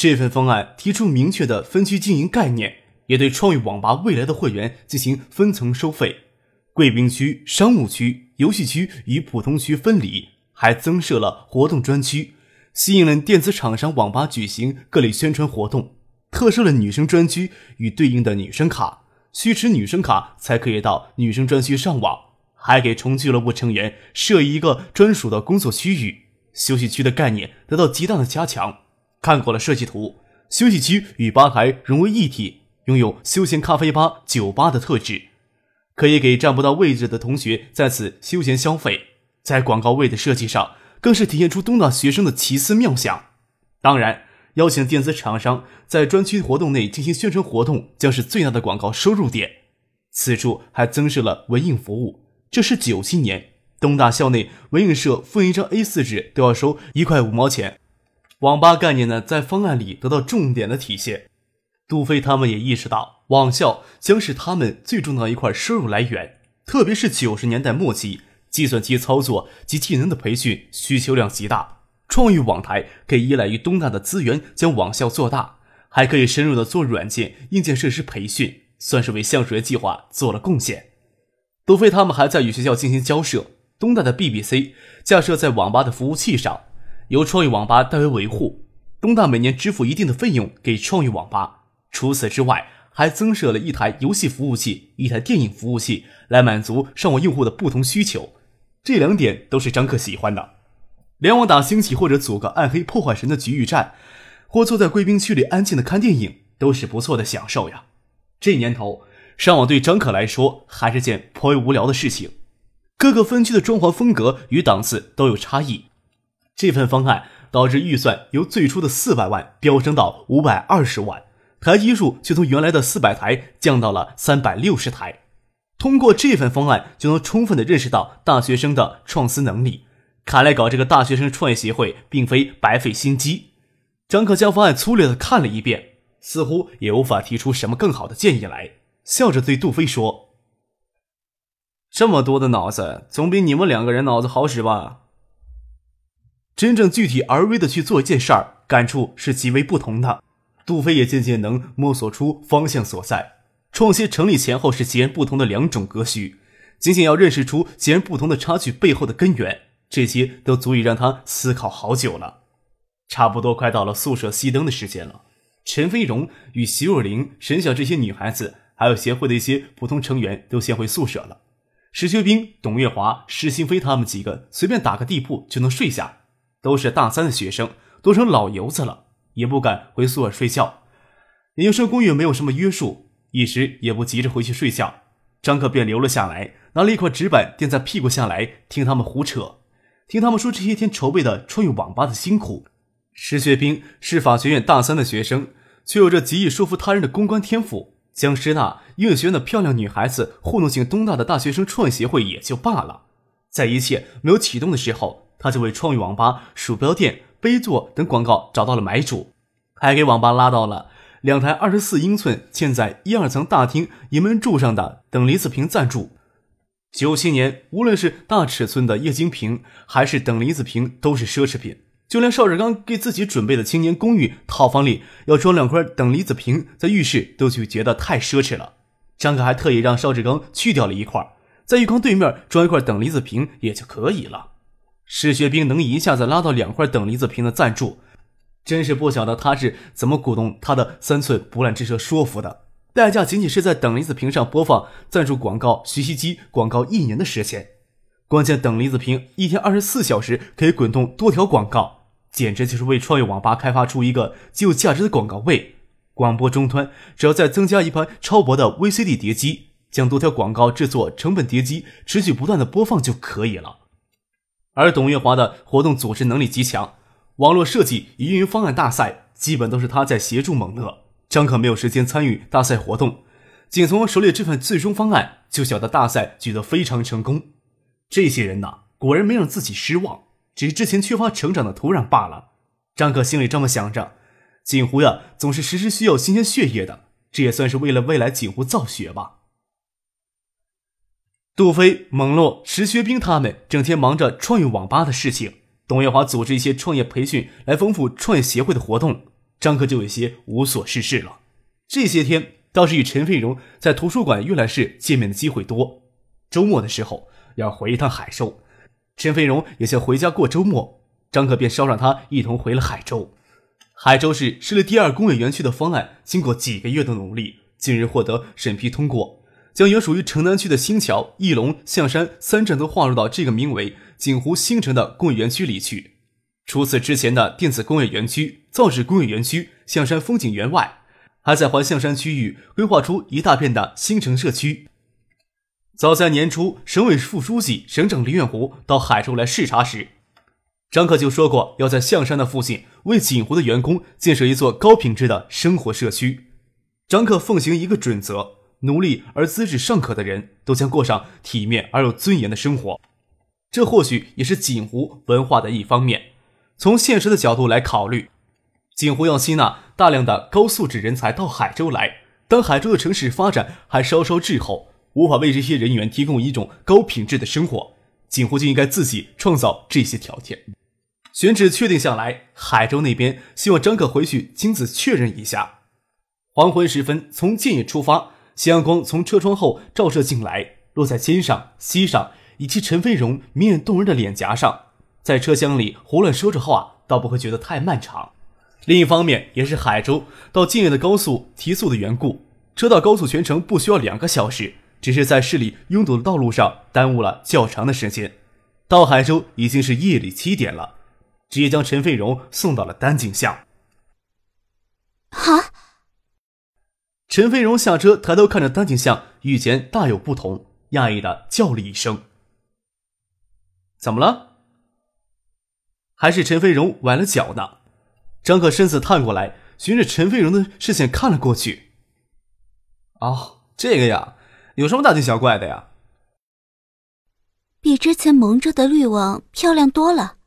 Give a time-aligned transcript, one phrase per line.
[0.00, 2.76] 这份方案提出明确的分区经营概念，
[3.08, 6.20] 也对创意网吧未来的会员进行分层收费，
[6.72, 12.32] 贵宾区、商务区、游戏区与普通区分离，还增设了活动专区，
[12.72, 15.96] 吸引了电子厂商网吧举行各类宣传活动，
[16.30, 19.02] 特设了女生专区与对应的女生卡，
[19.34, 22.18] 需持女生卡才可以到女生专区上网，
[22.54, 28.78] 还给重俱乐部成员设一个专属的工作区域，休息区的概念得到极大的加强。
[29.22, 30.16] 看过了设计图，
[30.48, 35.22] 休息区与吧台融为一体，拥有休闲咖啡吧、酒吧的特质，
[35.94, 39.08] 可以给占不到位置的同学在此休闲消费。
[39.42, 43.26] 在广告位的设计上，更是体现出东大学生的奇思妙想。
[43.82, 49.50] 当然，邀请电子厂商在专区活动内进行宣传活动，将是最大的广告收入点。
[50.10, 57.78] 此处还增设了文印服务，这是九七年东大校内文印社复印一张 A4 纸都要收一块五毛钱。
[58.40, 61.28] 网吧概念呢，在方案里得到重点的体现。
[61.86, 66.38] 杜飞他们也意识到，网校将是他们最重要一块收入来源。
[66.64, 75.56] 特别是九十年代末期，计算机操作及技能的培训需求量极大，创意网台可以依赖于东大的资源将网校做大，
[75.90, 80.86] 还可以深入的做软件、硬件设施培训，算是为向水计划做了贡献。
[81.66, 84.72] 杜飞他们还在与学校进行交涉，东大的 BBC
[85.04, 86.62] 架设在网吧的服务器上。
[87.10, 88.66] 由创意网吧代为维护，
[89.00, 91.64] 东大每年支付一定的费用给创意网吧。
[91.90, 98.34] 除此之外，还增设了一台游戏服务器、一台电影服务器，来满足上网用户的不同需求。
[98.84, 100.50] 这两点都是张克喜欢的。
[101.18, 103.94] 联网打兴起或者组个暗黑破坏神的局域战，
[104.46, 107.86] 或坐在贵宾区里安静的看电影，都是不错的享受呀。
[108.38, 109.02] 这年头，
[109.36, 112.30] 上网对张可来说还是件颇为无聊的事情。
[112.96, 115.86] 各个分区的装潢风格与档次都有差异。
[116.60, 121.22] 这份方案导致预算由最初的四百万飙升到五百二十万，
[121.58, 125.20] 台机数却从原来的四百台降到了三百六十台。
[125.78, 129.86] 通过这份方案，就能充分的认识到大学生的创思能力。
[130.26, 133.52] 看来搞这个大学生创业协会并非白费心机。
[134.06, 138.72] 张可将方案粗略的看了一遍，似乎也无法提出什么更好的建议来，
[139.02, 140.34] 笑着对杜飞说
[141.90, 144.98] ：“这么多的脑子，总比你们两个人脑子好使吧？”
[146.60, 150.22] 真正具体而微的去做一件事儿，感触是极为不同的。
[150.66, 153.36] 杜飞也渐渐能摸索出方向所在。
[153.72, 156.36] 创新成立前后是截然不同的两种格局，
[156.78, 162.40] 仅仅要认识出截然不同的差距背后的根源，这些都足以让他思考好久了。
[163.08, 165.22] 差不多快到了宿舍熄灯的时间了。
[165.64, 171.38] 陈飞荣与徐若琳、沈晓这些女孩子，还有协会的一些普通成员都先回宿舍了。
[171.90, 176.18] 石学兵、董月华、石新飞他们几个随便打个地铺就能睡下。
[176.62, 177.70] 都是大三的学生，
[178.02, 179.04] 都成老油子了，
[179.34, 180.82] 也不敢回宿舍睡觉。
[181.56, 184.94] 研究生公寓没有什么约束，一时也不急着回去睡觉。
[185.42, 189.60] 张克便留了下来，拿了一块纸板垫在屁股下来，听他们胡扯，
[190.06, 192.66] 听他们说这些天筹备的穿越网吧的辛苦。
[193.12, 195.48] 石学兵是法学院大三的学生，
[195.84, 203.06] 却有着极易说服他人的公关天赋，将师大音乐学院的漂亮女孩子糊弄进东大的大学生创业协会也就罢了，
[203.50, 205.29] 在一切没有启动的时候。
[205.40, 209.32] 他就为创意网吧、鼠标垫、杯座等广告找到了买主，
[209.74, 210.90] 还给网吧拉到了
[211.22, 216.10] 两台二十四英寸嵌在一二层大厅迎门柱上的等离子屏赞助。
[216.92, 221.82] 九七年，无论是大尺寸的液晶屏还是等离子屏，都是奢侈品。
[222.08, 228.72] 就连邵志刚给自己准备的青年公寓套房里要装两块等离子屏，在浴室都就觉得太奢侈了。
[229.16, 231.24] 张可还特意让邵志刚去掉了一块，
[231.64, 234.48] 在浴缸对面装一块等离子屏也就可以了。
[235.12, 237.98] 石学兵能一下子拉到两块等离子屏的赞助，
[238.64, 242.60] 真是不晓得他是怎么鼓动他的三寸不烂之舌说服的。
[242.94, 247.70] 代价仅仅是在等离子屏上播放赞助广告、学习机广告一年的时间。
[248.28, 255.74] 关键等离子屏一天二十四小时可以滚动多条广告，简直就是为创业网吧开发出一个极有价值的广告位。
[256.14, 263.78] 广播终端只要再增加一盘超薄的 VCD 碟机，将多条广告制作成本碟机持续不断的播放就可以了。
[264.74, 266.94] 而董月华的活动组织能力极强，
[267.36, 270.98] 网络设计与运营方案大赛基本都是他在协助蒙乐。
[271.28, 273.22] 张可没有时间参与大赛活动，
[273.68, 277.42] 仅从手里这份最终方案就晓得大赛举得非常成功。
[278.08, 280.24] 这些人呐，果然没让自己失望，
[280.54, 282.50] 只是之前缺乏成长的土壤罢了。
[282.96, 284.12] 张可心里这么想着。
[284.64, 289.39] 锦湖呀，总是时时需要新鲜血液的，这也算是为了未来锦湖造血吧。
[291.56, 295.54] 杜飞、蒙洛、石学兵他们整天忙着创业网吧的事情，
[295.86, 299.24] 董月华组织一些创业培训来丰富创业协会的活动，
[299.58, 301.40] 张克就有些无所事事了。
[301.86, 306.02] 这些天倒是与陈飞荣在图书馆阅览室见面的机会多。
[306.48, 308.60] 周末的时候要回一趟海州，
[309.16, 313.34] 陈飞荣也想回家过周末，张克便捎上他一同回了海州。
[313.92, 319.39] 海州市设立第二工业园区的方案，经过几个月的努力，近日获得审批通过。
[319.72, 326.16] 将原属于城南区的新桥、翼龙、象山三镇都划入到这个名为锦湖新城的工业园区里去。
[326.66, 330.98] 除此之前的电子工业园区、造纸工业园区、象山风景园外，
[331.40, 334.88] 还在环象山区域规划出一大片的新城社区。
[335.96, 340.08] 早在年初，省委副书记、省长林远湖到海州来视察时，
[340.90, 346.46] 张克就说过要在象山的附近为锦湖的员工建设一座高品质的生活社区。
[347.08, 348.59] 张克奉行一个准则。
[348.80, 353.00] 努力而资质尚可的人都将过上体面而有尊严的生活，
[353.70, 356.22] 这或许也是锦湖文化的一方面。
[356.78, 358.30] 从现实的角度来考虑，
[358.96, 367.94] 锦湖要吸纳大量的高素质人才到海州来，当海州的城市发展还稍稍滞后，无法为这些人员提供一种高品质的生活，
[368.28, 370.64] 锦湖就应该自己创造这些条件。
[371.34, 375.80] 选址确定下来，海州那边希望张可回去亲自确认一下。
[376.52, 378.32] 黄昏时分，从建业出发。
[378.60, 384.82] 夕阳光从车窗后照射进来，落在肩上、膝上，以及陈飞荣明艳动人的脸颊上。
[385.22, 388.32] 在车厢里胡乱说着话，倒不会觉得太漫长。
[388.84, 392.44] 另一方面，也是海州到靖远的高速提速的缘故，
[392.76, 398.30] 车到高速全程不需要两个小时，只是在市里拥堵的道路上耽误了较长的时间。
[398.86, 400.96] 到海州已经是夜里七点了，
[401.48, 403.60] 直接将陈飞荣送到了丹景巷。
[405.30, 405.70] 啊！
[407.30, 412.24] 陈飞荣下车，抬头看着单景象，与前大有不同，讶异的叫了一声
[413.96, 414.56] ：“怎么了？”
[416.16, 417.78] 还是陈飞荣崴了脚呢？
[418.42, 421.92] 张可身子探过来，循着陈飞荣的视线看了过去。
[423.22, 424.34] “哦，这个呀，
[424.74, 425.90] 有什么大惊小怪的呀？”
[427.80, 430.38] 比之前蒙着的绿网漂亮多了。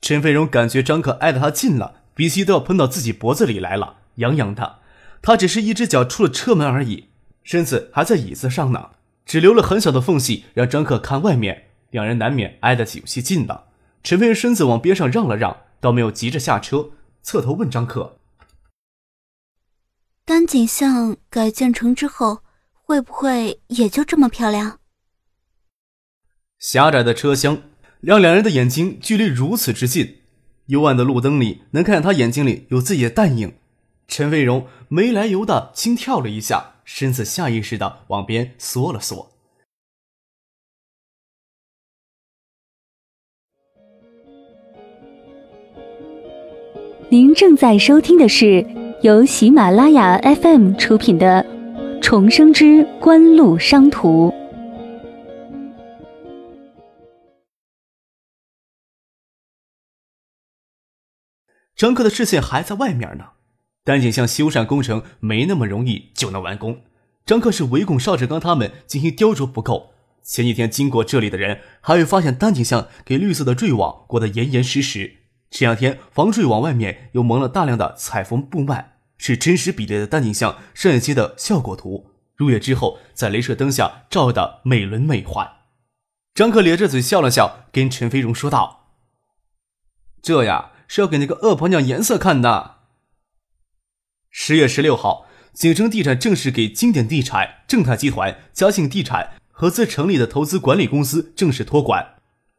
[0.00, 4.78] 陈飞荣感觉张可挨得他近了，鼻息都要喷到自己脖子里来了，痒痒的。
[5.22, 7.08] 他只是一只脚出了车门而已，
[7.42, 8.90] 身子还在椅子上呢，
[9.24, 11.64] 只留了很小的缝隙让张克看外面。
[11.90, 13.68] 两人难免挨得有些近了。
[14.02, 16.90] 陈飞荣身子往边上让了让，倒没有急着下车，
[17.22, 18.18] 侧头问张克
[20.26, 22.40] ：“丹景巷改建成之后，
[22.72, 24.80] 会不会也就这么漂亮？”
[26.60, 27.62] 狭窄的车厢
[28.02, 30.18] 让两人的眼睛距离如此之近，
[30.66, 33.54] 幽暗的路灯里能看见他眼睛里有自己的淡影。
[34.08, 39.30] 陈卫荣没来由的轻跳了一下，身子下意识的往边缩了缩。
[47.10, 48.66] 您正在收听的是
[49.02, 51.44] 由喜马拉雅 FM 出品的
[52.02, 54.30] 《重生之官路商途》。
[61.76, 63.37] 张克的视线还在外面呢。
[63.88, 66.82] 丹景巷修缮工程没那么容易就能完工，
[67.24, 69.94] 张克是围拱邵志刚他们进行雕琢不够。
[70.22, 78.84] 前几天经过这里的人还会发现丹景巷给绿色的坠网裹得严严实实，这两天防坠网外面又蒙了大量的彩缝布幔，
[79.16, 82.10] 是真实比例的丹景巷商业街的效果图。
[82.36, 85.48] 入夜之后在镭射灯下照得美轮美奂。
[86.34, 88.90] 张克咧着嘴笑了笑，跟陈飞荣说道
[90.20, 92.74] ：“这呀是要给那个恶婆娘颜色看的。”
[94.30, 102.16] 十月十六号，景城地产正式给经典地产、正泰集团、嘉信地产合资成立的投资管理公司正式托管。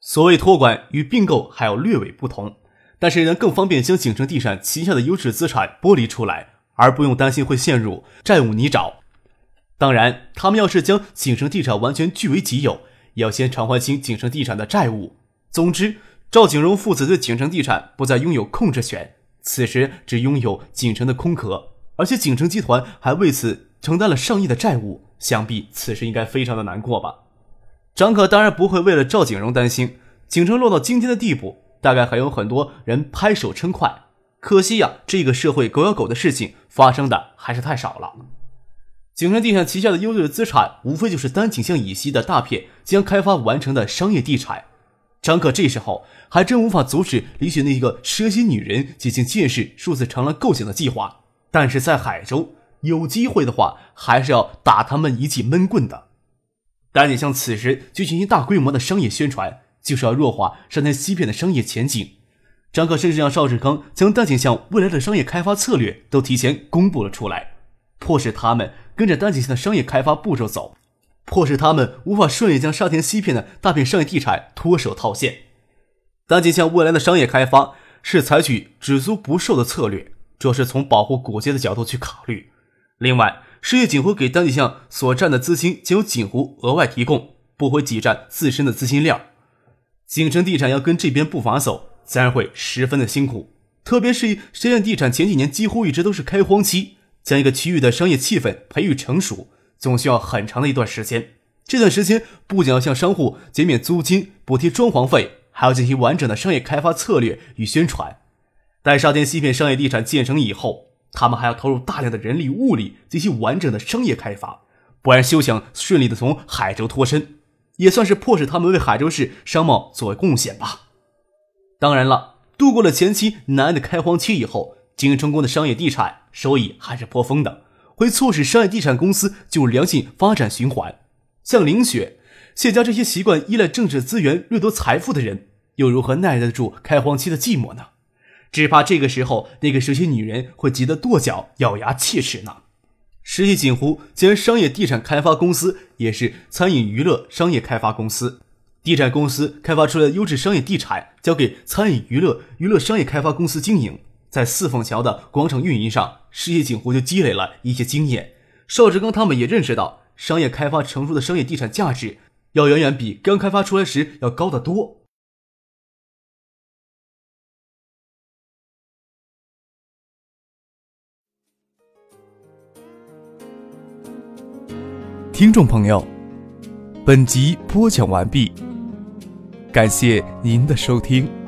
[0.00, 2.56] 所谓托管与并购还有略微不同，
[2.98, 8.94] 但是能更方便将景城地产旗下的优质资产剥离出来，而不用担心会陷入债务泥沼。
[9.76, 12.80] 当然，他们要是将景城地产完全据为己有，
[13.14, 15.16] 也要先偿还清景城地产的债务。
[15.50, 15.96] 总之，
[16.30, 19.14] 赵景荣父子对景城地产不再拥有控制权。
[19.42, 27.20] 此时只拥有景城的空壳，而且景城集团还为此承担了上亿的债务，想必此时应该非常的难过吧。
[27.94, 34.04] 张可当然不会为了赵景荣担心，景城落到今天的地步，大概还有很多人拍手称快。
[34.38, 38.14] 可惜呀，这个社会狗咬狗的事情发生的还是太少了。
[39.14, 44.64] 景城地产旗下的优质资产，无非就是单井巷以西的大片将开发完成的商业地产。
[45.22, 56.08] 张克这时候还真无法阻止李雪那个蛇蝎女人进行见识数字长廊构想的计划，但是在海州有机会的话，还是要打他们一记闷棍的。
[56.92, 62.12] 单井巷此时就进行大规模的商业宣传，就是要弱化沙田西片的商业前景。
[62.72, 67.54] 张克甚至让邵志刚将单井巷未来的商业开发策略都提前公布了出来，
[67.98, 70.76] 迫使他们跟着单井巷的商业开发步骤走。
[71.30, 75.42] 迫使他们无法顺利将沙田西片的大片商业地产脱手套现。
[76.26, 80.10] 单井巷未来的商业开发是采取只租不售的策略，
[80.40, 82.50] 主要是从保护古街的角度去考虑。
[82.98, 89.20] 另外，事业锦湖给单井巷所占的资金将由锦湖额外提供，不会挤占自身的资金量。
[90.06, 93.52] 景城地产要跟这边步伐走，自然会十分的辛苦。
[93.84, 99.46] 特别是深圳地产前几年几乎一直都是开荒期，将一个区域的商业气氛培育成熟。
[99.80, 101.30] 总需要很长的一段时间，
[101.64, 108.18] 这段时间不仅要向商户减免租金、补贴装潢费，还要进行完整的商业开发策略与宣传。
[108.82, 114.62] 待沙田西片商业地产建成以后，他们还要投入大量的人力物力进行完整的商业开发，
[115.00, 117.38] 不然休想顺利的从海州脱身，
[117.78, 120.88] 也算是迫使他们为海州市商贸做贡献吧。
[121.78, 127.62] 当然了，度过了前期难的开荒期以后，经营成功的商业地产收益还是颇丰的。
[128.00, 131.00] 会促使商业地产公司进入良性发展循环。
[131.44, 132.16] 像林雪、
[132.54, 137.88] 谢家这些习惯依赖政治资源掠夺财富的人，又如何耐得住开荒期的寂寞呢？
[138.50, 142.56] 只怕这个时候，那个蛇蝎女人会急得跺脚、咬牙切齿呢。
[143.22, 148.40] 实际锦湖既然商业地产开发公司，也是餐饮娱乐商业开发公司。
[148.82, 153.98] 地产公司开发出来的优质商业地产，交给餐饮娱乐娱乐商业开发公司经营。
[154.30, 158.34] 在四凤桥的广场运营上，世界锦湖就积累了一些经验。
[158.68, 162.18] 邵志刚他们也认识到，商业开发成熟的商业地产价值
[162.52, 164.98] 要远远比刚开发出来时要高得多。
[175.32, 176.06] 听众朋友，
[177.04, 178.52] 本集播讲完毕，
[179.72, 181.39] 感谢您的收听。